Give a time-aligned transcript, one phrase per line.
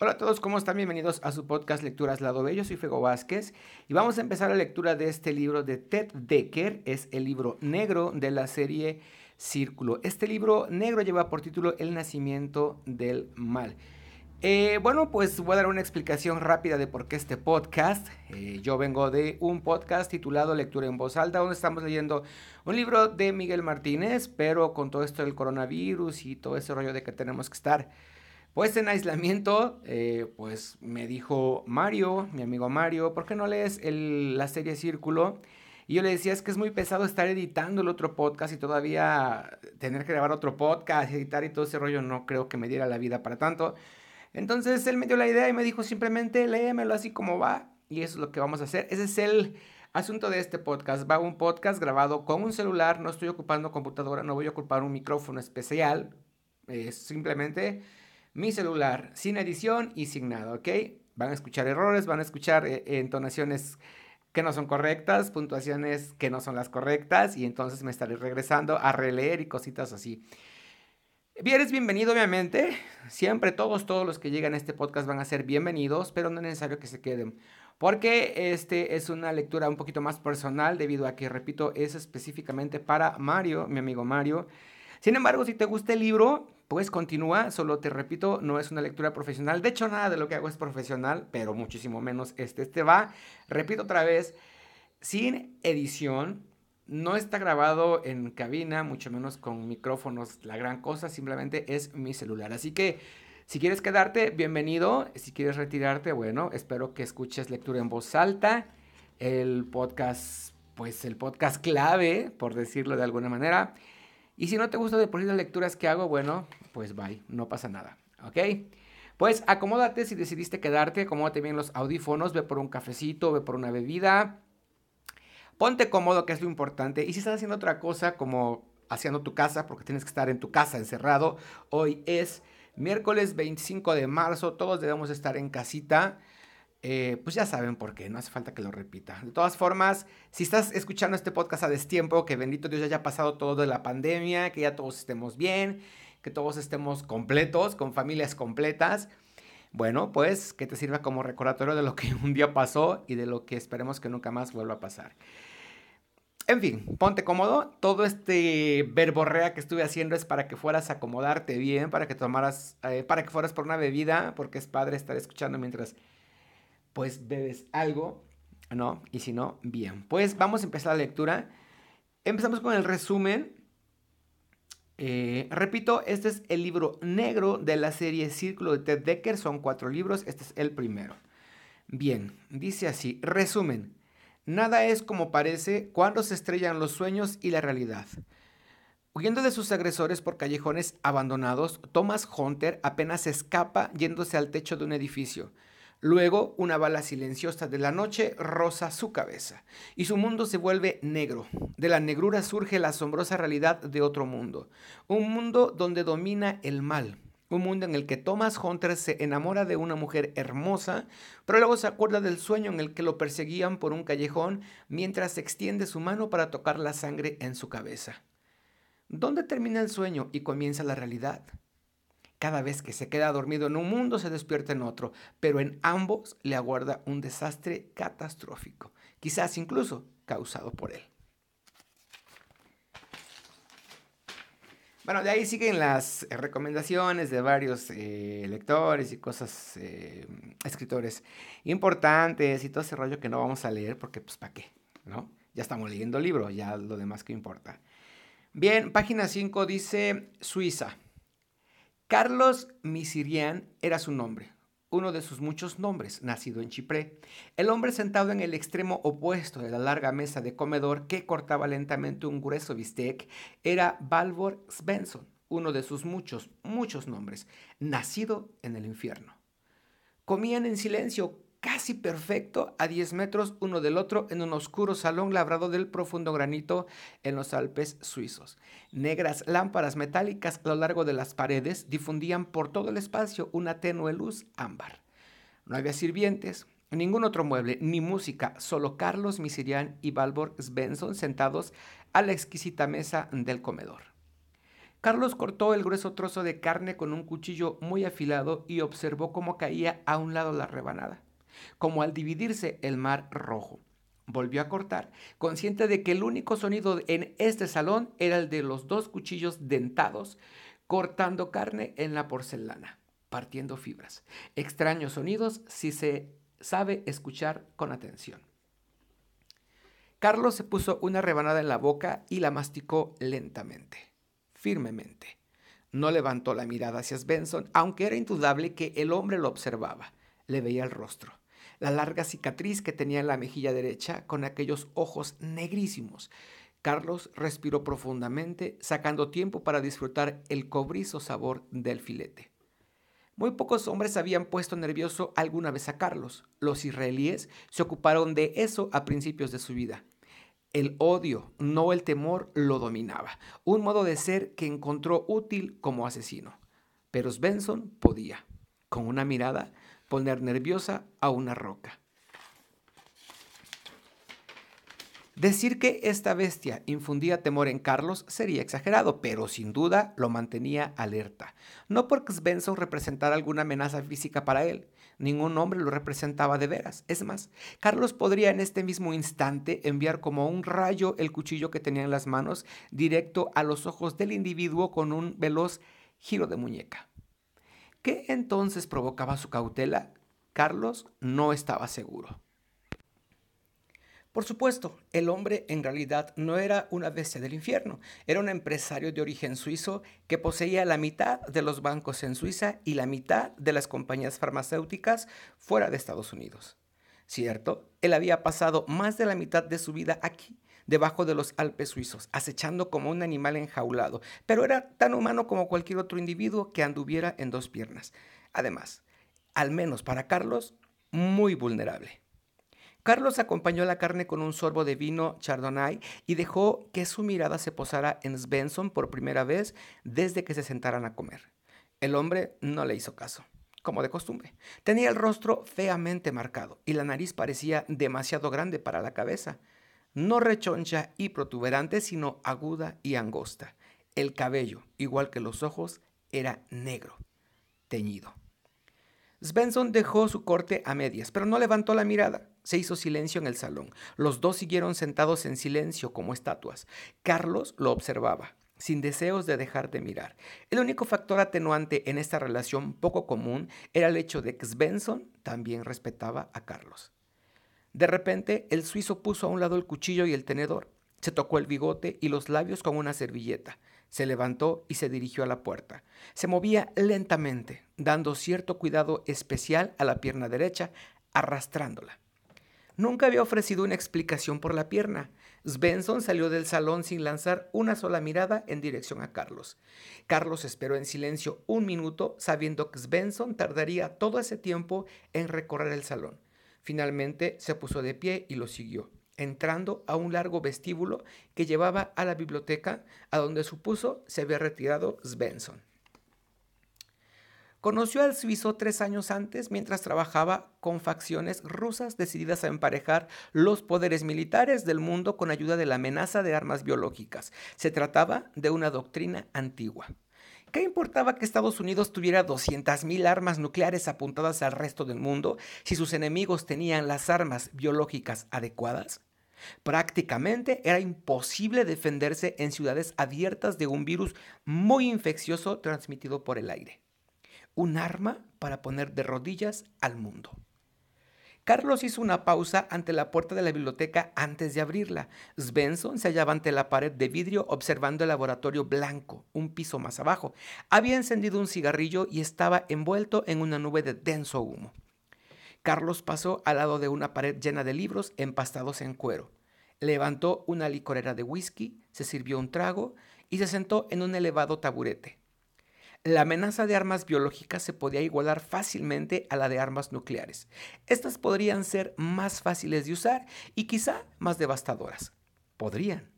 [0.00, 0.76] Hola a todos, ¿cómo están?
[0.76, 2.64] Bienvenidos a su podcast Lecturas Lado Bello.
[2.64, 3.54] Soy Fego Vázquez
[3.86, 6.82] y vamos a empezar la lectura de este libro de Ted Decker.
[6.84, 9.02] Es el libro negro de la serie
[9.36, 10.00] Círculo.
[10.02, 13.76] Este libro negro lleva por título El nacimiento del mal.
[14.42, 18.08] Eh, bueno, pues voy a dar una explicación rápida de por qué este podcast.
[18.30, 22.24] Eh, yo vengo de un podcast titulado Lectura en Voz Alta, donde estamos leyendo
[22.64, 26.92] un libro de Miguel Martínez, pero con todo esto del coronavirus y todo ese rollo
[26.92, 27.90] de que tenemos que estar
[28.54, 33.80] pues en aislamiento, eh, pues me dijo Mario, mi amigo Mario, ¿por qué no lees
[33.82, 35.40] la serie Círculo?
[35.86, 38.56] Y yo le decía, es que es muy pesado estar editando el otro podcast y
[38.56, 42.68] todavía tener que grabar otro podcast, editar y todo ese rollo, no creo que me
[42.68, 43.74] diera la vida para tanto.
[44.32, 48.02] Entonces él me dio la idea y me dijo simplemente léemelo así como va y
[48.02, 48.86] eso es lo que vamos a hacer.
[48.90, 49.56] Ese es el
[49.92, 51.10] asunto de este podcast.
[51.10, 54.82] Va un podcast grabado con un celular, no estoy ocupando computadora, no voy a ocupar
[54.84, 56.14] un micrófono especial,
[56.68, 57.82] es simplemente
[58.34, 60.68] mi celular, sin edición y sin nada, ¿ok?
[61.14, 63.78] Van a escuchar errores, van a escuchar eh, entonaciones
[64.32, 68.76] que no son correctas, puntuaciones que no son las correctas y entonces me estaré regresando
[68.76, 70.24] a releer y cositas así.
[71.42, 72.76] Bien, bienvenido obviamente,
[73.08, 76.38] siempre todos, todos los que llegan a este podcast van a ser bienvenidos, pero no
[76.38, 77.38] es necesario que se queden,
[77.78, 82.80] porque este es una lectura un poquito más personal debido a que, repito, es específicamente
[82.80, 84.48] para Mario, mi amigo Mario.
[85.00, 88.80] Sin embargo, si te gusta el libro, pues continúa, solo te repito, no es una
[88.80, 89.62] lectura profesional.
[89.62, 92.62] De hecho, nada de lo que hago es profesional, pero muchísimo menos este.
[92.62, 93.12] Este va,
[93.48, 94.34] repito otra vez,
[95.00, 96.42] sin edición.
[96.86, 102.12] No está grabado en cabina, mucho menos con micrófonos, la gran cosa, simplemente es mi
[102.12, 102.52] celular.
[102.52, 103.00] Así que
[103.46, 105.10] si quieres quedarte, bienvenido.
[105.14, 108.68] Si quieres retirarte, bueno, espero que escuches lectura en voz alta.
[109.18, 113.74] El podcast, pues el podcast clave, por decirlo de alguna manera.
[114.36, 117.22] Y si no te gusta de por sí las lecturas que hago, bueno, pues bye,
[117.28, 118.38] no pasa nada, ¿ok?
[119.16, 123.54] Pues acomódate si decidiste quedarte, acomódate bien los audífonos, ve por un cafecito, ve por
[123.54, 124.40] una bebida.
[125.56, 127.04] Ponte cómodo, que es lo importante.
[127.04, 130.40] Y si estás haciendo otra cosa, como haciendo tu casa, porque tienes que estar en
[130.40, 131.36] tu casa encerrado,
[131.70, 132.42] hoy es
[132.74, 136.18] miércoles 25 de marzo, todos debemos estar en casita.
[136.86, 139.18] Eh, pues ya saben por qué, no hace falta que lo repita.
[139.22, 143.02] De todas formas, si estás escuchando este podcast a destiempo, que bendito Dios ya haya
[143.02, 145.80] pasado todo de la pandemia, que ya todos estemos bien,
[146.20, 149.08] que todos estemos completos, con familias completas,
[149.72, 153.24] bueno, pues que te sirva como recordatorio de lo que un día pasó y de
[153.24, 155.16] lo que esperemos que nunca más vuelva a pasar.
[156.46, 157.72] En fin, ponte cómodo.
[157.80, 162.14] Todo este verborrea que estuve haciendo es para que fueras a acomodarte bien, para que
[162.14, 165.96] tomaras, eh, para que fueras por una bebida, porque es padre estar escuchando mientras
[166.94, 168.24] pues bebes algo,
[168.70, 169.02] ¿no?
[169.10, 170.08] Y si no, bien.
[170.08, 171.50] Pues vamos a empezar la lectura.
[172.24, 173.54] Empezamos con el resumen.
[174.96, 179.36] Eh, repito, este es el libro negro de la serie Círculo de Ted Decker.
[179.36, 180.24] Son cuatro libros.
[180.26, 181.14] Este es el primero.
[181.88, 183.18] Bien, dice así.
[183.22, 183.94] Resumen.
[184.46, 188.06] Nada es como parece cuando se estrellan los sueños y la realidad.
[189.14, 194.84] Huyendo de sus agresores por callejones abandonados, Thomas Hunter apenas escapa yéndose al techo de
[194.84, 195.52] un edificio.
[196.00, 199.64] Luego, una bala silenciosa de la noche roza su cabeza
[199.96, 201.46] y su mundo se vuelve negro.
[201.76, 204.68] De la negrura surge la asombrosa realidad de otro mundo.
[205.06, 207.18] Un mundo donde domina el mal.
[207.50, 211.06] Un mundo en el que Thomas Hunter se enamora de una mujer hermosa,
[211.44, 215.38] pero luego se acuerda del sueño en el que lo perseguían por un callejón mientras
[215.38, 218.22] extiende su mano para tocar la sangre en su cabeza.
[219.08, 221.42] ¿Dónde termina el sueño y comienza la realidad?
[222.44, 225.78] Cada vez que se queda dormido en un mundo, se despierta en otro, pero en
[225.80, 231.00] ambos le aguarda un desastre catastrófico, quizás incluso causado por él.
[235.04, 240.26] Bueno, de ahí siguen las eh, recomendaciones de varios eh, lectores y cosas, eh,
[240.66, 241.24] escritores
[241.64, 244.66] importantes y todo ese rollo que no vamos a leer porque, pues, ¿para qué?
[245.06, 245.32] ¿No?
[245.54, 247.80] Ya estamos leyendo el libro, ya lo demás que importa.
[248.52, 250.98] Bien, página 5 dice Suiza.
[252.06, 254.52] Carlos Misirian era su nombre,
[254.90, 257.18] uno de sus muchos nombres, nacido en Chipre.
[257.56, 261.66] El hombre sentado en el extremo opuesto de la larga mesa de comedor que cortaba
[261.66, 263.26] lentamente un grueso bistec
[263.62, 267.46] era Balvor Svensson, uno de sus muchos, muchos nombres,
[267.80, 269.38] nacido en el infierno.
[270.26, 275.32] Comían en silencio, casi perfecto a 10 metros uno del otro en un oscuro salón
[275.32, 276.86] labrado del profundo granito
[277.22, 278.58] en los Alpes suizos.
[278.92, 283.80] Negras lámparas metálicas a lo largo de las paredes difundían por todo el espacio una
[283.80, 285.00] tenue luz ámbar.
[285.64, 291.72] No había sirvientes, ningún otro mueble, ni música, solo Carlos Misirian y Valborg Svensson sentados
[292.12, 294.02] a la exquisita mesa del comedor.
[295.00, 299.56] Carlos cortó el grueso trozo de carne con un cuchillo muy afilado y observó cómo
[299.56, 301.22] caía a un lado la rebanada,
[301.78, 303.80] como al dividirse el mar rojo.
[304.26, 308.62] Volvió a cortar, consciente de que el único sonido en este salón era el de
[308.62, 310.38] los dos cuchillos dentados
[310.86, 312.98] cortando carne en la porcelana,
[313.28, 314.24] partiendo fibras.
[314.56, 316.30] Extraños sonidos si se
[316.60, 318.40] sabe escuchar con atención.
[320.18, 324.14] Carlos se puso una rebanada en la boca y la masticó lentamente
[324.64, 325.36] firmemente.
[325.92, 330.14] No levantó la mirada hacia Svensson, aunque era indudable que el hombre lo observaba.
[330.46, 331.34] Le veía el rostro,
[331.84, 336.30] la larga cicatriz que tenía en la mejilla derecha con aquellos ojos negrísimos.
[336.80, 342.50] Carlos respiró profundamente, sacando tiempo para disfrutar el cobrizo sabor del filete.
[343.36, 346.46] Muy pocos hombres habían puesto nervioso alguna vez a Carlos.
[346.58, 350.06] Los israelíes se ocuparon de eso a principios de su vida.
[350.72, 356.06] El odio, no el temor, lo dominaba, un modo de ser que encontró útil como
[356.06, 356.58] asesino.
[357.10, 358.46] Pero Svensson podía,
[358.88, 359.74] con una mirada,
[360.08, 362.00] poner nerviosa a una roca.
[365.36, 370.94] Decir que esta bestia infundía temor en Carlos sería exagerado, pero sin duda lo mantenía
[370.96, 371.56] alerta.
[371.88, 374.86] No porque Svensson representara alguna amenaza física para él,
[375.18, 377.04] ningún hombre lo representaba de veras.
[377.08, 377.50] Es más,
[377.80, 382.10] Carlos podría en este mismo instante enviar como un rayo el cuchillo que tenía en
[382.10, 385.80] las manos directo a los ojos del individuo con un veloz
[386.20, 387.08] giro de muñeca.
[388.04, 390.12] ¿Qué entonces provocaba su cautela?
[390.52, 392.38] Carlos no estaba seguro.
[394.30, 399.10] Por supuesto, el hombre en realidad no era una bestia del infierno, era un empresario
[399.10, 403.52] de origen suizo que poseía la mitad de los bancos en Suiza y la mitad
[403.52, 405.26] de las compañías farmacéuticas
[405.56, 406.76] fuera de Estados Unidos.
[407.24, 411.54] Cierto, él había pasado más de la mitad de su vida aquí, debajo de los
[411.56, 416.72] Alpes suizos, acechando como un animal enjaulado, pero era tan humano como cualquier otro individuo
[416.72, 418.12] que anduviera en dos piernas.
[418.52, 419.02] Además,
[419.54, 420.74] al menos para Carlos,
[421.10, 422.20] muy vulnerable.
[423.04, 427.58] Carlos acompañó la carne con un sorbo de vino chardonnay y dejó que su mirada
[427.58, 431.52] se posara en Svensson por primera vez desde que se sentaran a comer.
[432.00, 433.44] El hombre no le hizo caso,
[433.82, 434.54] como de costumbre.
[434.84, 439.58] Tenía el rostro feamente marcado y la nariz parecía demasiado grande para la cabeza.
[440.14, 443.74] No rechoncha y protuberante, sino aguda y angosta.
[444.14, 446.00] El cabello, igual que los ojos,
[446.30, 447.16] era negro,
[447.88, 448.32] teñido.
[449.40, 452.48] Svensson dejó su corte a medias, pero no levantó la mirada.
[452.62, 453.90] Se hizo silencio en el salón.
[454.16, 456.86] Los dos siguieron sentados en silencio como estatuas.
[457.22, 460.36] Carlos lo observaba, sin deseos de dejar de mirar.
[460.70, 465.28] El único factor atenuante en esta relación poco común era el hecho de que Svensson
[465.42, 467.13] también respetaba a Carlos.
[467.94, 470.90] De repente, el suizo puso a un lado el cuchillo y el tenedor.
[471.20, 473.78] Se tocó el bigote y los labios con una servilleta.
[474.10, 476.02] Se levantó y se dirigió a la puerta.
[476.34, 480.90] Se movía lentamente, dando cierto cuidado especial a la pierna derecha,
[481.32, 482.18] arrastrándola.
[482.96, 485.30] Nunca había ofrecido una explicación por la pierna.
[485.64, 489.78] Svensson salió del salón sin lanzar una sola mirada en dirección a Carlos.
[490.26, 495.92] Carlos esperó en silencio un minuto, sabiendo que Svensson tardaría todo ese tiempo en recorrer
[495.92, 496.38] el salón.
[496.84, 502.12] Finalmente se puso de pie y lo siguió, entrando a un largo vestíbulo que llevaba
[502.14, 505.82] a la biblioteca, a donde supuso se había retirado Svensson.
[507.80, 513.82] Conoció al suizo tres años antes mientras trabajaba con facciones rusas decididas a emparejar los
[513.82, 517.52] poderes militares del mundo con ayuda de la amenaza de armas biológicas.
[517.76, 520.06] Se trataba de una doctrina antigua.
[520.74, 525.94] ¿Qué importaba que Estados Unidos tuviera 200.000 armas nucleares apuntadas al resto del mundo si
[525.94, 529.20] sus enemigos tenían las armas biológicas adecuadas?
[529.84, 536.68] Prácticamente era imposible defenderse en ciudades abiertas de un virus muy infeccioso transmitido por el
[536.68, 537.00] aire
[537.76, 540.50] un arma para poner de rodillas al mundo.
[541.64, 545.30] Carlos hizo una pausa ante la puerta de la biblioteca antes de abrirla.
[545.56, 550.20] Svensson se hallaba ante la pared de vidrio observando el laboratorio blanco, un piso más
[550.20, 550.52] abajo.
[550.90, 554.92] Había encendido un cigarrillo y estaba envuelto en una nube de denso humo.
[555.82, 559.50] Carlos pasó al lado de una pared llena de libros empastados en cuero.
[560.00, 563.14] Levantó una licorera de whisky, se sirvió un trago
[563.48, 565.38] y se sentó en un elevado taburete
[566.24, 570.68] la amenaza de armas biológicas se podía igualar fácilmente a la de armas nucleares.
[571.06, 575.34] Estas podrían ser más fáciles de usar y quizá más devastadoras.
[575.76, 576.32] Podrían.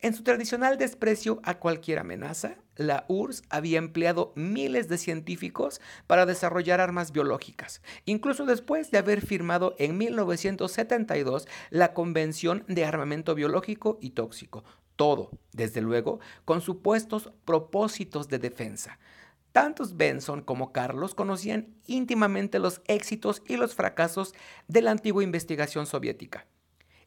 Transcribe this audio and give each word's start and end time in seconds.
En 0.00 0.14
su 0.14 0.22
tradicional 0.22 0.78
desprecio 0.78 1.40
a 1.42 1.58
cualquier 1.58 1.98
amenaza, 1.98 2.58
la 2.76 3.04
URSS 3.08 3.42
había 3.50 3.78
empleado 3.78 4.32
miles 4.36 4.88
de 4.88 4.96
científicos 4.96 5.80
para 6.06 6.24
desarrollar 6.24 6.80
armas 6.80 7.10
biológicas, 7.10 7.82
incluso 8.04 8.46
después 8.46 8.92
de 8.92 8.98
haber 8.98 9.20
firmado 9.26 9.74
en 9.78 9.98
1972 9.98 11.48
la 11.70 11.94
Convención 11.94 12.64
de 12.68 12.84
Armamento 12.84 13.34
Biológico 13.34 13.98
y 14.00 14.10
Tóxico, 14.10 14.62
todo, 14.98 15.30
desde 15.52 15.80
luego, 15.80 16.18
con 16.44 16.60
supuestos 16.60 17.32
propósitos 17.46 18.28
de 18.28 18.38
defensa. 18.38 18.98
Tantos 19.52 19.96
Benson 19.96 20.42
como 20.42 20.72
Carlos 20.72 21.14
conocían 21.14 21.68
íntimamente 21.86 22.58
los 22.58 22.82
éxitos 22.86 23.42
y 23.46 23.56
los 23.56 23.74
fracasos 23.74 24.34
de 24.66 24.82
la 24.82 24.90
antigua 24.90 25.22
investigación 25.22 25.86
soviética. 25.86 26.46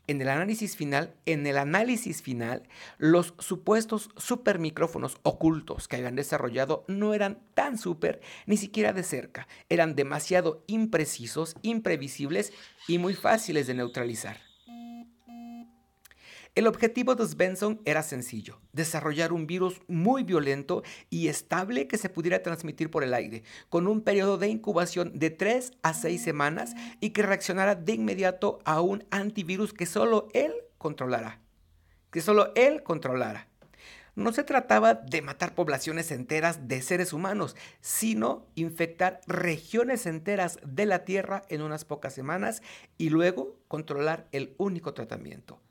En 0.08 0.20
el 0.22 0.30
análisis 0.30 0.76
final, 0.76 1.16
en 1.26 1.46
el 1.46 1.58
análisis 1.58 2.22
final, 2.22 2.64
los 2.98 3.36
supuestos 3.40 4.10
supermicrófonos 4.18 5.18
ocultos 5.22 5.88
que 5.88 5.98
habían 5.98 6.16
desarrollado 6.16 6.86
no 6.88 7.14
eran 7.14 7.40
tan 7.54 7.78
super 7.78 8.22
ni 8.48 8.58
siquiera 8.58 8.94
de 8.94 9.04
cerca, 9.04 9.48
eran 9.70 9.96
demasiado 9.96 10.64
imprecisos, 10.66 11.56
imprevisibles 11.62 12.52
y 12.88 12.98
muy 12.98 13.14
fáciles 13.14 13.68
de 13.68 13.76
neutralizar. 13.76 14.51
El 16.54 16.68
objetivo 16.68 17.16
de 17.16 17.26
Svensson 17.26 17.80
era 17.86 18.04
sencillo, 18.04 18.60
desarrollar 18.74 19.32
un 19.32 19.48
virus 19.48 19.80
muy 19.88 20.24
violento 20.24 20.84
y 21.10 21.30
estable 21.30 21.88
que 21.88 21.98
se 21.98 22.10
pudiera 22.10 22.44
transmitir 22.44 22.92
por 22.92 23.06
el 23.06 23.14
aire, 23.14 23.44
con 23.70 23.88
un 23.88 24.02
periodo 24.02 24.38
de 24.38 24.50
incubación 24.50 25.18
de 25.18 25.30
3 25.30 25.72
a 25.82 25.94
6 25.94 26.22
semanas 26.22 26.74
y 27.00 27.12
que 27.12 27.22
reaccionara 27.22 27.76
de 27.76 27.94
inmediato 27.94 28.60
a 28.66 28.82
un 28.82 29.06
antivirus 29.12 29.72
que 29.72 29.86
solo 29.86 30.28
él 30.34 30.52
controlara. 30.78 31.40
Que 32.10 32.20
solo 32.20 32.52
él 32.56 32.84
controlara. 32.84 33.48
No 34.16 34.34
se 34.34 34.44
trataba 34.44 34.96
de 34.96 35.22
matar 35.22 35.56
poblaciones 35.56 36.12
enteras 36.12 36.68
de 36.68 36.82
seres 36.82 37.14
humanos, 37.14 37.56
sino 37.80 38.46
infectar 38.56 39.22
regiones 39.26 40.06
enteras 40.06 40.60
de 40.66 40.86
la 40.86 41.06
Tierra 41.06 41.44
en 41.48 41.62
unas 41.62 41.86
pocas 41.86 42.14
semanas 42.14 42.62
y 42.98 43.10
luego 43.10 43.56
controlar 43.70 44.28
el 44.34 44.54
único 44.58 44.94
tratamiento 44.94 45.62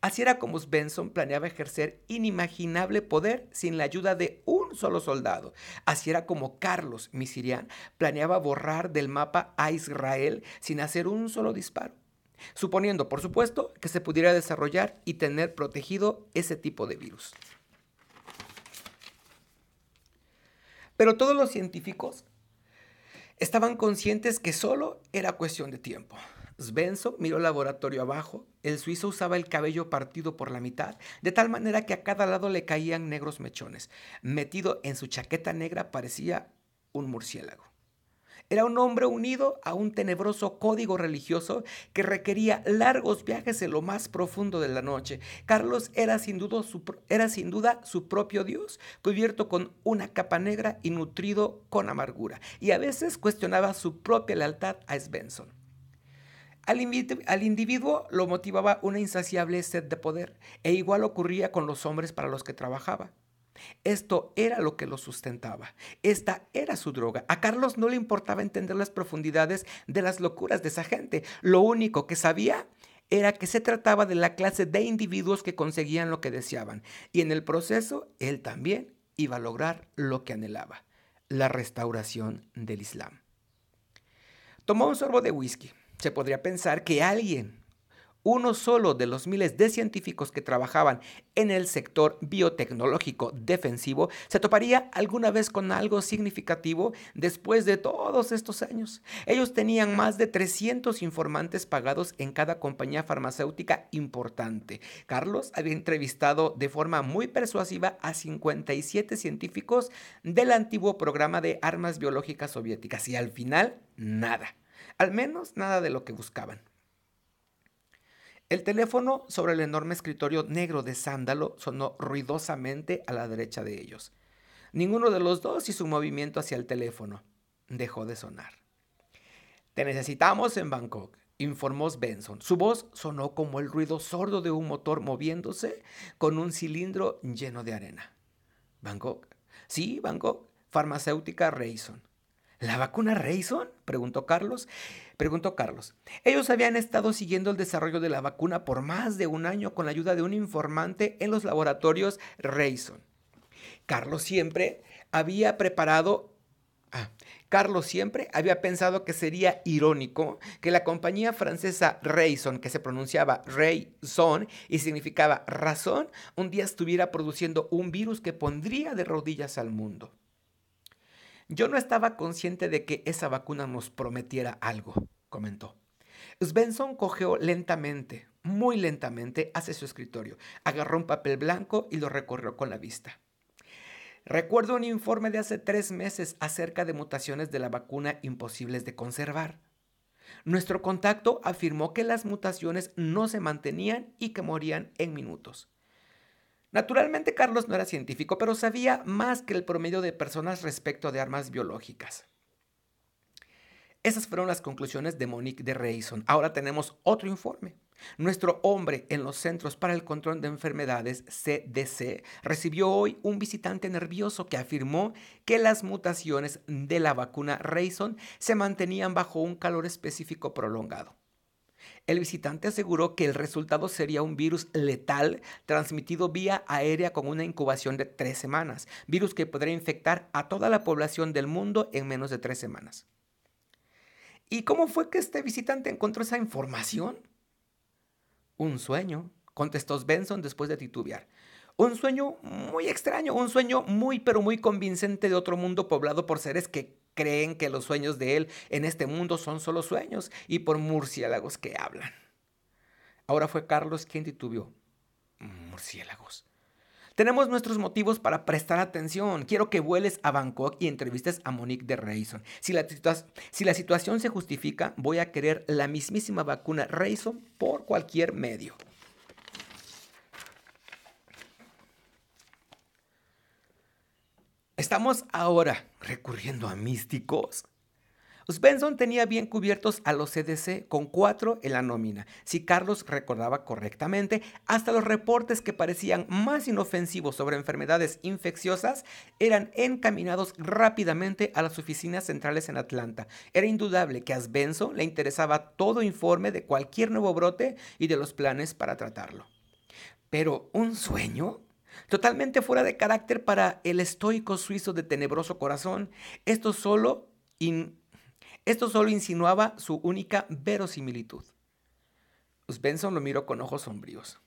Así 0.00 0.22
era 0.22 0.38
como 0.38 0.58
Svensson 0.58 1.10
planeaba 1.10 1.46
ejercer 1.46 2.00
inimaginable 2.08 3.02
poder 3.02 3.46
sin 3.52 3.76
la 3.76 3.84
ayuda 3.84 4.14
de 4.14 4.42
un 4.46 4.74
solo 4.74 5.00
soldado. 5.00 5.52
Así 5.84 6.10
era 6.10 6.26
como 6.26 6.58
Carlos 6.58 7.10
Misirian 7.12 7.68
planeaba 7.98 8.38
borrar 8.38 8.92
del 8.92 9.08
mapa 9.08 9.54
a 9.56 9.70
Israel 9.72 10.42
sin 10.60 10.80
hacer 10.80 11.06
un 11.06 11.28
solo 11.28 11.52
disparo. 11.52 11.94
Suponiendo, 12.54 13.08
por 13.08 13.20
supuesto, 13.20 13.74
que 13.80 13.88
se 13.88 14.00
pudiera 14.00 14.32
desarrollar 14.32 15.00
y 15.04 15.14
tener 15.14 15.54
protegido 15.54 16.26
ese 16.34 16.56
tipo 16.56 16.86
de 16.86 16.96
virus. 16.96 17.34
Pero 20.96 21.16
todos 21.16 21.34
los 21.36 21.50
científicos 21.50 22.24
estaban 23.38 23.76
conscientes 23.76 24.38
que 24.38 24.52
solo 24.52 25.00
era 25.12 25.32
cuestión 25.32 25.70
de 25.70 25.78
tiempo. 25.78 26.16
Svensson 26.60 27.16
miró 27.18 27.38
el 27.38 27.42
laboratorio 27.42 28.02
abajo. 28.02 28.46
El 28.62 28.78
suizo 28.78 29.08
usaba 29.08 29.36
el 29.36 29.48
cabello 29.48 29.88
partido 29.88 30.36
por 30.36 30.50
la 30.50 30.60
mitad, 30.60 30.96
de 31.22 31.32
tal 31.32 31.48
manera 31.48 31.86
que 31.86 31.94
a 31.94 32.02
cada 32.02 32.26
lado 32.26 32.50
le 32.50 32.66
caían 32.66 33.08
negros 33.08 33.40
mechones. 33.40 33.90
Metido 34.22 34.80
en 34.84 34.94
su 34.94 35.06
chaqueta 35.06 35.52
negra 35.52 35.90
parecía 35.90 36.52
un 36.92 37.10
murciélago. 37.10 37.64
Era 38.52 38.64
un 38.64 38.76
hombre 38.78 39.06
unido 39.06 39.60
a 39.64 39.74
un 39.74 39.92
tenebroso 39.92 40.58
código 40.58 40.96
religioso 40.96 41.62
que 41.92 42.02
requería 42.02 42.64
largos 42.66 43.24
viajes 43.24 43.62
en 43.62 43.70
lo 43.70 43.80
más 43.80 44.08
profundo 44.08 44.58
de 44.58 44.68
la 44.68 44.82
noche. 44.82 45.20
Carlos 45.46 45.92
era 45.94 46.18
sin 46.18 46.38
duda 46.38 46.64
su, 46.64 46.82
era 47.08 47.28
sin 47.28 47.50
duda 47.50 47.80
su 47.84 48.08
propio 48.08 48.42
Dios, 48.42 48.80
cubierto 49.02 49.48
con 49.48 49.72
una 49.84 50.08
capa 50.08 50.40
negra 50.40 50.80
y 50.82 50.90
nutrido 50.90 51.62
con 51.70 51.88
amargura, 51.88 52.40
y 52.58 52.72
a 52.72 52.78
veces 52.78 53.18
cuestionaba 53.18 53.72
su 53.72 54.02
propia 54.02 54.34
lealtad 54.34 54.78
a 54.88 54.98
Svensson. 54.98 55.59
Al, 56.66 57.42
individuo 57.42 58.06
lo 58.10 58.26
motivaba 58.26 58.78
una 58.82 59.00
insaciable 59.00 59.62
sed 59.62 59.84
de 59.84 59.96
poder, 59.96 60.38
e 60.62 60.72
igual 60.72 61.04
ocurría 61.04 61.52
con 61.52 61.66
los 61.66 61.86
hombres 61.86 62.12
para 62.12 62.28
los 62.28 62.44
que 62.44 62.52
trabajaba. 62.52 63.12
Esto 63.84 64.32
era 64.36 64.60
lo 64.60 64.76
que 64.76 64.86
lo 64.86 64.96
sustentaba. 64.96 65.74
Esta 66.02 66.46
era 66.52 66.76
su 66.76 66.92
droga. 66.92 67.24
A 67.28 67.40
Carlos 67.40 67.76
no 67.76 67.88
le 67.88 67.96
importaba 67.96 68.42
entender 68.42 68.76
las 68.76 68.90
profundidades 68.90 69.66
de 69.86 70.02
las 70.02 70.20
locuras 70.20 70.62
de 70.62 70.68
esa 70.68 70.84
gente. 70.84 71.24
Lo 71.42 71.60
único 71.60 72.06
que 72.06 72.16
sabía 72.16 72.66
era 73.10 73.32
que 73.32 73.46
se 73.46 73.60
trataba 73.60 74.06
de 74.06 74.14
la 74.14 74.34
clase 74.34 74.66
de 74.66 74.82
individuos 74.82 75.42
que 75.42 75.54
conseguían 75.54 76.10
lo 76.10 76.20
que 76.20 76.30
deseaban. 76.30 76.82
Y 77.12 77.20
en 77.20 77.32
el 77.32 77.42
proceso, 77.44 78.08
él 78.18 78.40
también 78.40 78.94
iba 79.16 79.36
a 79.36 79.40
lograr 79.40 79.88
lo 79.96 80.24
que 80.24 80.32
anhelaba, 80.32 80.84
la 81.28 81.48
restauración 81.48 82.48
del 82.54 82.80
Islam. 82.80 83.20
Tomó 84.64 84.86
un 84.86 84.96
sorbo 84.96 85.20
de 85.20 85.32
whisky 85.32 85.72
se 86.00 86.10
podría 86.10 86.42
pensar 86.42 86.84
que 86.84 87.02
alguien, 87.02 87.60
uno 88.22 88.52
solo 88.52 88.94
de 88.94 89.06
los 89.06 89.26
miles 89.26 89.56
de 89.56 89.70
científicos 89.70 90.30
que 90.30 90.42
trabajaban 90.42 91.00
en 91.34 91.50
el 91.50 91.66
sector 91.66 92.18
biotecnológico 92.20 93.32
defensivo, 93.34 94.10
se 94.28 94.40
toparía 94.40 94.90
alguna 94.92 95.30
vez 95.30 95.48
con 95.48 95.72
algo 95.72 96.02
significativo 96.02 96.92
después 97.14 97.64
de 97.64 97.78
todos 97.78 98.32
estos 98.32 98.62
años. 98.62 99.02
Ellos 99.24 99.54
tenían 99.54 99.96
más 99.96 100.18
de 100.18 100.26
300 100.26 101.02
informantes 101.02 101.64
pagados 101.64 102.14
en 102.18 102.32
cada 102.32 102.58
compañía 102.60 103.04
farmacéutica 103.04 103.88
importante. 103.90 104.82
Carlos 105.06 105.50
había 105.54 105.72
entrevistado 105.72 106.54
de 106.58 106.68
forma 106.68 107.00
muy 107.00 107.26
persuasiva 107.26 107.96
a 108.02 108.12
57 108.12 109.16
científicos 109.16 109.90
del 110.22 110.52
antiguo 110.52 110.98
programa 110.98 111.40
de 111.40 111.58
armas 111.62 111.98
biológicas 111.98 112.50
soviéticas 112.50 113.08
y 113.08 113.16
al 113.16 113.30
final, 113.30 113.78
nada. 113.96 114.56
Al 115.00 115.12
menos 115.12 115.56
nada 115.56 115.80
de 115.80 115.88
lo 115.88 116.04
que 116.04 116.12
buscaban. 116.12 116.60
El 118.50 118.64
teléfono 118.64 119.24
sobre 119.28 119.54
el 119.54 119.60
enorme 119.60 119.94
escritorio 119.94 120.42
negro 120.42 120.82
de 120.82 120.94
sándalo 120.94 121.56
sonó 121.56 121.96
ruidosamente 121.98 123.02
a 123.06 123.14
la 123.14 123.26
derecha 123.26 123.64
de 123.64 123.80
ellos. 123.80 124.12
Ninguno 124.74 125.08
de 125.08 125.18
los 125.18 125.40
dos 125.40 125.66
hizo 125.70 125.84
un 125.84 125.90
movimiento 125.90 126.38
hacia 126.38 126.58
el 126.58 126.66
teléfono. 126.66 127.24
Dejó 127.68 128.04
de 128.04 128.14
sonar. 128.14 128.52
Te 129.72 129.86
necesitamos 129.86 130.58
en 130.58 130.68
Bangkok, 130.68 131.16
informó 131.38 131.88
Benson. 131.98 132.42
Su 132.42 132.58
voz 132.58 132.86
sonó 132.92 133.34
como 133.34 133.58
el 133.58 133.70
ruido 133.70 134.00
sordo 134.00 134.42
de 134.42 134.50
un 134.50 134.68
motor 134.68 135.00
moviéndose 135.00 135.82
con 136.18 136.36
un 136.36 136.52
cilindro 136.52 137.22
lleno 137.22 137.64
de 137.64 137.72
arena. 137.72 138.14
¿Bangkok? 138.82 139.28
Sí, 139.66 139.98
Bangkok. 140.00 140.50
Farmacéutica 140.68 141.50
Rayson. 141.50 142.02
¿La 142.60 142.76
vacuna 142.76 143.14
Rayson? 143.14 143.70
preguntó 143.86 144.26
Carlos. 144.26 144.68
Preguntó 145.16 145.56
Carlos. 145.56 145.94
Ellos 146.24 146.50
habían 146.50 146.76
estado 146.76 147.14
siguiendo 147.14 147.50
el 147.50 147.56
desarrollo 147.56 148.00
de 148.00 148.10
la 148.10 148.20
vacuna 148.20 148.66
por 148.66 148.82
más 148.82 149.16
de 149.16 149.26
un 149.26 149.46
año 149.46 149.74
con 149.74 149.86
la 149.86 149.92
ayuda 149.92 150.14
de 150.14 150.20
un 150.20 150.34
informante 150.34 151.16
en 151.20 151.30
los 151.30 151.44
laboratorios 151.44 152.20
Rayson. 152.38 153.00
Carlos 153.86 154.22
siempre 154.22 154.82
había 155.10 155.56
preparado 155.56 156.30
Ah, 156.92 157.10
Carlos 157.48 157.86
siempre 157.86 158.28
había 158.32 158.60
pensado 158.60 159.04
que 159.04 159.12
sería 159.12 159.62
irónico 159.64 160.40
que 160.60 160.72
la 160.72 160.82
compañía 160.82 161.32
francesa 161.32 162.00
Rayson, 162.02 162.58
que 162.58 162.68
se 162.68 162.80
pronunciaba 162.80 163.42
Rayson 163.46 164.48
y 164.68 164.80
significaba 164.80 165.44
razón, 165.46 166.08
un 166.34 166.50
día 166.50 166.64
estuviera 166.64 167.12
produciendo 167.12 167.68
un 167.70 167.92
virus 167.92 168.20
que 168.20 168.32
pondría 168.32 168.94
de 168.94 169.04
rodillas 169.04 169.56
al 169.56 169.70
mundo. 169.70 170.10
Yo 171.52 171.66
no 171.66 171.76
estaba 171.76 172.16
consciente 172.16 172.68
de 172.68 172.84
que 172.84 173.02
esa 173.06 173.28
vacuna 173.28 173.66
nos 173.66 173.90
prometiera 173.90 174.56
algo, 174.60 174.94
comentó. 175.28 175.74
Svensson 176.40 176.94
cogeó 176.94 177.38
lentamente, 177.38 178.28
muy 178.44 178.76
lentamente, 178.76 179.50
hacia 179.52 179.74
su 179.74 179.84
escritorio, 179.84 180.38
agarró 180.62 180.96
un 180.96 181.08
papel 181.08 181.38
blanco 181.38 181.88
y 181.90 181.96
lo 181.96 182.08
recorrió 182.08 182.56
con 182.56 182.70
la 182.70 182.78
vista. 182.78 183.18
Recuerdo 184.24 184.76
un 184.76 184.84
informe 184.84 185.30
de 185.30 185.38
hace 185.38 185.58
tres 185.58 185.90
meses 185.90 186.36
acerca 186.38 186.84
de 186.84 186.92
mutaciones 186.92 187.50
de 187.50 187.58
la 187.58 187.68
vacuna 187.68 188.20
imposibles 188.22 188.84
de 188.84 188.94
conservar. 188.94 189.58
Nuestro 190.44 190.82
contacto 190.82 191.40
afirmó 191.42 191.92
que 191.92 192.04
las 192.04 192.24
mutaciones 192.24 192.92
no 192.94 193.26
se 193.26 193.40
mantenían 193.40 194.14
y 194.20 194.28
que 194.28 194.42
morían 194.42 194.92
en 194.98 195.14
minutos. 195.14 195.68
Naturalmente 196.72 197.34
Carlos 197.34 197.68
no 197.68 197.74
era 197.74 197.84
científico, 197.84 198.38
pero 198.38 198.54
sabía 198.54 199.02
más 199.04 199.42
que 199.42 199.54
el 199.54 199.64
promedio 199.64 200.00
de 200.00 200.12
personas 200.12 200.62
respecto 200.62 201.10
de 201.10 201.20
armas 201.20 201.50
biológicas. 201.50 202.26
Esas 204.02 204.26
fueron 204.26 204.46
las 204.46 204.62
conclusiones 204.62 205.18
de 205.18 205.26
Monique 205.26 205.62
de 205.62 205.74
Reyson. 205.74 206.24
Ahora 206.26 206.52
tenemos 206.52 206.96
otro 207.02 207.28
informe. 207.28 207.74
Nuestro 208.16 208.60
hombre 208.62 209.06
en 209.10 209.24
los 209.24 209.36
Centros 209.36 209.76
para 209.76 209.92
el 209.92 210.04
Control 210.04 210.40
de 210.40 210.48
Enfermedades, 210.48 211.22
CDC, 211.24 212.24
recibió 212.42 212.88
hoy 212.88 213.18
un 213.22 213.38
visitante 213.38 213.90
nervioso 213.90 214.46
que 214.46 214.56
afirmó 214.56 215.12
que 215.44 215.58
las 215.58 215.84
mutaciones 215.84 216.60
de 216.66 216.98
la 216.98 217.12
vacuna 217.12 217.58
Rayson 217.58 218.16
se 218.38 218.54
mantenían 218.54 219.12
bajo 219.12 219.40
un 219.40 219.54
calor 219.54 219.84
específico 219.84 220.54
prolongado. 220.54 221.19
El 222.06 222.18
visitante 222.18 222.68
aseguró 222.68 223.14
que 223.14 223.24
el 223.24 223.34
resultado 223.34 223.88
sería 223.88 224.22
un 224.22 224.36
virus 224.36 224.68
letal 224.72 225.42
transmitido 225.66 226.30
vía 226.30 226.64
aérea 226.66 227.12
con 227.12 227.28
una 227.28 227.44
incubación 227.44 227.96
de 227.96 228.04
tres 228.04 228.38
semanas, 228.38 228.88
virus 229.06 229.34
que 229.34 229.46
podría 229.46 229.74
infectar 229.74 230.28
a 230.32 230.48
toda 230.48 230.68
la 230.68 230.82
población 230.82 231.32
del 231.32 231.46
mundo 231.46 231.88
en 231.92 232.08
menos 232.08 232.30
de 232.30 232.38
tres 232.38 232.58
semanas. 232.58 233.06
¿Y 234.48 234.64
cómo 234.64 234.88
fue 234.88 235.08
que 235.08 235.18
este 235.18 235.42
visitante 235.42 235.90
encontró 235.90 236.22
esa 236.22 236.36
información? 236.36 237.16
Un 238.56 238.78
sueño, 238.78 239.30
contestó 239.54 239.98
Benson 240.04 240.42
después 240.42 240.68
de 240.68 240.76
titubear. 240.76 241.28
Un 241.76 241.96
sueño 241.96 242.36
muy 242.42 242.88
extraño, 242.88 243.32
un 243.32 243.48
sueño 243.48 243.82
muy 243.82 244.18
pero 244.20 244.42
muy 244.42 244.58
convincente 244.58 245.28
de 245.28 245.34
otro 245.34 245.56
mundo 245.56 245.88
poblado 245.88 246.26
por 246.26 246.38
seres 246.38 246.68
que 246.68 246.99
creen 247.14 247.54
que 247.54 247.70
los 247.70 247.84
sueños 247.84 248.18
de 248.18 248.36
él 248.36 248.48
en 248.68 248.84
este 248.84 249.06
mundo 249.06 249.38
son 249.38 249.60
solo 249.60 249.82
sueños 249.82 250.30
y 250.46 250.60
por 250.60 250.78
murciélagos 250.78 251.58
que 251.58 251.74
hablan. 251.78 252.12
Ahora 253.26 253.48
fue 253.48 253.66
Carlos 253.66 254.06
quien 254.06 254.24
titubeó. 254.24 254.72
Murciélagos. 255.38 256.44
Tenemos 257.14 257.48
nuestros 257.48 257.78
motivos 257.78 258.18
para 258.18 258.44
prestar 258.46 258.78
atención. 258.78 259.44
Quiero 259.44 259.68
que 259.68 259.80
vueles 259.80 260.20
a 260.22 260.30
Bangkok 260.30 260.76
y 260.78 260.88
entrevistes 260.88 261.40
a 261.44 261.50
Monique 261.50 261.84
de 261.84 261.96
Rayson. 261.96 262.42
Si 262.60 262.72
la, 262.72 262.86
si 263.50 263.64
la 263.64 263.74
situación 263.74 264.20
se 264.20 264.30
justifica, 264.30 264.94
voy 264.96 265.18
a 265.18 265.30
querer 265.30 265.64
la 265.68 265.86
mismísima 265.86 266.44
vacuna 266.44 266.86
Rayson 266.86 267.46
por 267.58 267.84
cualquier 267.84 268.32
medio. 268.32 268.74
¿Estamos 274.80 275.26
ahora 275.30 275.84
recurriendo 276.00 276.66
a 276.66 276.74
místicos? 276.74 277.66
Benson 278.62 278.96
tenía 278.96 279.26
bien 279.26 279.44
cubiertos 279.44 280.00
a 280.04 280.14
los 280.14 280.30
CDC 280.30 280.88
con 280.88 281.04
cuatro 281.04 281.60
en 281.62 281.72
la 281.72 281.82
nómina, 281.82 282.26
si 282.44 282.64
Carlos 282.64 283.04
recordaba 283.06 283.66
correctamente, 283.66 284.40
hasta 284.64 284.92
los 284.92 285.04
reportes 285.04 285.60
que 285.60 285.74
parecían 285.74 286.24
más 286.30 286.66
inofensivos 286.66 287.36
sobre 287.36 287.58
enfermedades 287.58 288.20
infecciosas 288.22 289.04
eran 289.38 289.70
encaminados 289.74 290.54
rápidamente 290.56 291.52
a 291.54 291.60
las 291.60 291.78
oficinas 291.78 292.24
centrales 292.24 292.70
en 292.70 292.78
Atlanta. 292.78 293.28
Era 293.52 293.66
indudable 293.66 294.24
que 294.24 294.32
a 294.32 294.40
Benson 294.48 294.96
le 294.96 295.04
interesaba 295.04 295.72
todo 295.72 296.00
informe 296.00 296.52
de 296.52 296.64
cualquier 296.64 297.10
nuevo 297.10 297.34
brote 297.34 297.76
y 297.98 298.06
de 298.06 298.16
los 298.16 298.32
planes 298.32 298.72
para 298.72 298.96
tratarlo. 298.96 299.44
Pero, 300.30 300.70
¿un 300.72 300.96
sueño? 300.96 301.60
Totalmente 302.08 302.62
fuera 302.62 302.82
de 302.82 302.96
carácter 302.96 303.44
para 303.44 303.80
el 303.84 304.00
estoico 304.00 304.56
suizo 304.56 304.92
de 304.92 305.02
tenebroso 305.02 305.58
corazón, 305.58 306.10
esto 306.46 306.72
solo 306.72 307.28
esto 308.64 308.88
solo 308.88 309.10
insinuaba 309.10 309.74
su 309.78 309.96
única 309.96 310.46
verosimilitud. 310.48 311.44
Benson 312.80 313.14
lo 313.14 313.20
miró 313.20 313.46
con 313.46 313.60
ojos 313.60 313.82
sombríos. 313.82 314.40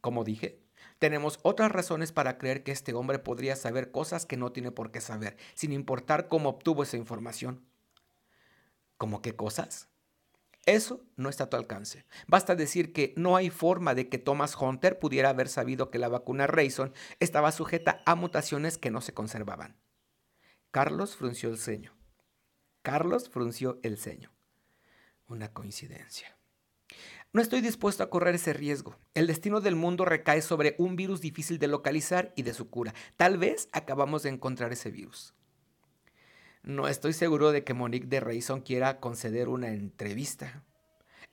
Como 0.00 0.22
dije, 0.22 0.60
tenemos 0.98 1.38
otras 1.42 1.72
razones 1.72 2.12
para 2.12 2.38
creer 2.38 2.62
que 2.62 2.72
este 2.72 2.92
hombre 2.92 3.18
podría 3.18 3.56
saber 3.56 3.90
cosas 3.90 4.26
que 4.26 4.36
no 4.36 4.52
tiene 4.52 4.70
por 4.70 4.90
qué 4.90 5.00
saber, 5.00 5.36
sin 5.54 5.72
importar 5.72 6.28
cómo 6.28 6.50
obtuvo 6.50 6.82
esa 6.82 6.96
información. 6.96 7.64
¿Cómo 8.96 9.22
qué 9.22 9.34
cosas? 9.34 9.88
Eso 10.68 11.02
no 11.16 11.30
está 11.30 11.44
a 11.44 11.48
tu 11.48 11.56
alcance. 11.56 12.04
Basta 12.26 12.54
decir 12.54 12.92
que 12.92 13.14
no 13.16 13.36
hay 13.36 13.48
forma 13.48 13.94
de 13.94 14.10
que 14.10 14.18
Thomas 14.18 14.54
Hunter 14.54 14.98
pudiera 14.98 15.30
haber 15.30 15.48
sabido 15.48 15.90
que 15.90 15.98
la 15.98 16.10
vacuna 16.10 16.46
Rayson 16.46 16.92
estaba 17.20 17.52
sujeta 17.52 18.02
a 18.04 18.14
mutaciones 18.14 18.76
que 18.76 18.90
no 18.90 19.00
se 19.00 19.14
conservaban. 19.14 19.78
Carlos 20.70 21.16
frunció 21.16 21.48
el 21.48 21.56
ceño. 21.56 21.96
Carlos 22.82 23.30
frunció 23.30 23.80
el 23.82 23.96
ceño. 23.96 24.30
Una 25.26 25.54
coincidencia. 25.54 26.36
No 27.32 27.40
estoy 27.40 27.62
dispuesto 27.62 28.02
a 28.02 28.10
correr 28.10 28.34
ese 28.34 28.52
riesgo. 28.52 28.98
El 29.14 29.26
destino 29.26 29.62
del 29.62 29.74
mundo 29.74 30.04
recae 30.04 30.42
sobre 30.42 30.74
un 30.76 30.96
virus 30.96 31.22
difícil 31.22 31.58
de 31.58 31.68
localizar 31.68 32.34
y 32.36 32.42
de 32.42 32.52
su 32.52 32.68
cura. 32.68 32.92
Tal 33.16 33.38
vez 33.38 33.70
acabamos 33.72 34.22
de 34.22 34.28
encontrar 34.28 34.70
ese 34.74 34.90
virus. 34.90 35.34
No 36.62 36.88
estoy 36.88 37.12
seguro 37.12 37.52
de 37.52 37.64
que 37.64 37.74
Monique 37.74 38.06
de 38.06 38.20
Rayson 38.20 38.60
quiera 38.60 39.00
conceder 39.00 39.48
una 39.48 39.68
entrevista. 39.68 40.64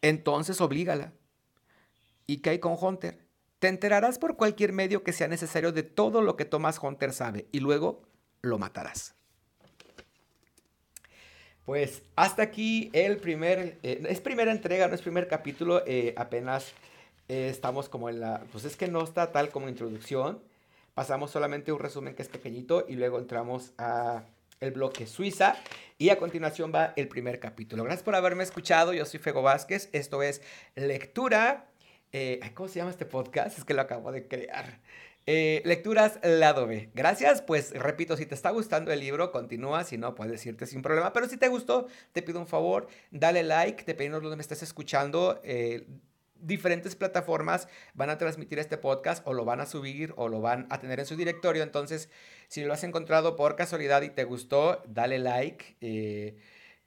Entonces 0.01 0.61
oblígala. 0.61 1.13
¿Y 2.27 2.37
qué 2.37 2.51
hay 2.51 2.59
con 2.59 2.77
Hunter? 2.79 3.25
Te 3.59 3.67
enterarás 3.67 4.19
por 4.19 4.37
cualquier 4.37 4.73
medio 4.73 5.03
que 5.03 5.13
sea 5.13 5.27
necesario 5.27 5.71
de 5.71 5.83
todo 5.83 6.21
lo 6.21 6.35
que 6.35 6.45
Thomas 6.45 6.79
Hunter 6.81 7.13
sabe 7.13 7.47
y 7.51 7.59
luego 7.59 8.03
lo 8.41 8.57
matarás. 8.57 9.15
Pues 11.65 12.03
hasta 12.15 12.43
aquí 12.43 12.91
el 12.93 13.17
primer, 13.17 13.79
eh, 13.81 14.03
es 14.07 14.21
primera 14.21 14.51
entrega, 14.51 14.87
no 14.87 14.93
es 14.93 15.01
primer 15.01 15.27
capítulo, 15.27 15.81
eh, 15.87 16.13
apenas 16.15 16.73
eh, 17.27 17.49
estamos 17.49 17.89
como 17.89 18.07
en 18.07 18.19
la, 18.19 18.43
pues 18.51 18.65
es 18.65 18.75
que 18.75 18.87
no 18.87 19.03
está 19.03 19.31
tal 19.31 19.49
como 19.49 19.67
introducción, 19.67 20.43
pasamos 20.93 21.31
solamente 21.31 21.71
un 21.71 21.79
resumen 21.79 22.13
que 22.13 22.21
es 22.21 22.29
pequeñito 22.29 22.85
y 22.87 22.93
luego 22.93 23.17
entramos 23.17 23.73
a 23.79 24.25
el 24.65 24.71
bloque 24.71 25.07
Suiza 25.07 25.55
y 25.97 26.09
a 26.09 26.17
continuación 26.17 26.71
va 26.73 26.93
el 26.95 27.07
primer 27.07 27.39
capítulo. 27.39 27.83
Gracias 27.83 28.03
por 28.03 28.15
haberme 28.15 28.43
escuchado, 28.43 28.93
yo 28.93 29.05
soy 29.05 29.19
Fego 29.19 29.41
Vázquez, 29.41 29.89
esto 29.93 30.21
es 30.23 30.41
Lectura, 30.75 31.69
¿cómo 32.53 32.69
se 32.69 32.79
llama 32.79 32.91
este 32.91 33.05
podcast? 33.05 33.57
Es 33.57 33.65
que 33.65 33.73
lo 33.73 33.81
acabo 33.81 34.11
de 34.11 34.27
crear. 34.27 34.79
Eh, 35.27 35.63
lecturas 35.65 36.19
lado 36.21 36.67
B. 36.67 36.91
Gracias, 36.93 37.41
pues 37.41 37.71
repito, 37.71 38.15
si 38.15 38.27
te 38.27 38.35
está 38.35 38.51
gustando 38.51 38.91
el 38.91 38.99
libro, 38.99 39.31
continúa, 39.31 39.83
si 39.83 39.97
no, 39.97 40.13
puedes 40.13 40.45
irte 40.45 40.67
sin 40.67 40.83
problema. 40.83 41.13
Pero 41.13 41.27
si 41.27 41.37
te 41.37 41.47
gustó, 41.47 41.87
te 42.11 42.21
pido 42.21 42.39
un 42.39 42.47
favor, 42.47 42.87
dale 43.09 43.41
like, 43.41 43.83
dependiendo 43.85 44.19
de 44.19 44.23
donde 44.23 44.37
me 44.37 44.41
estés 44.41 44.61
escuchando. 44.61 45.41
Eh, 45.43 45.87
diferentes 46.39 46.95
plataformas 46.95 47.67
van 47.93 48.09
a 48.09 48.17
transmitir 48.17 48.59
este 48.59 48.77
podcast 48.77 49.25
o 49.27 49.33
lo 49.33 49.45
van 49.45 49.61
a 49.61 49.65
subir 49.65 50.13
o 50.17 50.29
lo 50.29 50.41
van 50.41 50.67
a 50.69 50.79
tener 50.79 50.99
en 50.99 51.05
su 51.05 51.15
directorio. 51.15 51.63
Entonces, 51.63 52.09
si 52.47 52.63
lo 52.63 52.73
has 52.73 52.83
encontrado 52.83 53.35
por 53.35 53.55
casualidad 53.55 54.01
y 54.01 54.09
te 54.09 54.23
gustó, 54.23 54.83
dale 54.87 55.19
like. 55.19 55.77
Eh, 55.81 56.37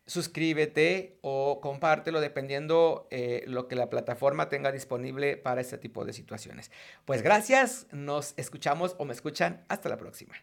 suscríbete 0.06 1.18
o 1.20 1.60
compártelo 1.60 2.20
dependiendo 2.20 3.06
eh, 3.10 3.44
lo 3.46 3.68
que 3.68 3.76
la 3.76 3.90
plataforma 3.90 4.48
tenga 4.48 4.72
disponible 4.72 5.36
para 5.36 5.60
este 5.60 5.76
tipo 5.78 6.04
de 6.04 6.14
situaciones. 6.14 6.70
Pues 7.04 7.22
gracias, 7.22 7.86
nos 7.92 8.32
escuchamos 8.36 8.96
o 8.98 9.04
me 9.04 9.12
escuchan. 9.12 9.64
Hasta 9.68 9.88
la 9.88 9.98
próxima. 9.98 10.34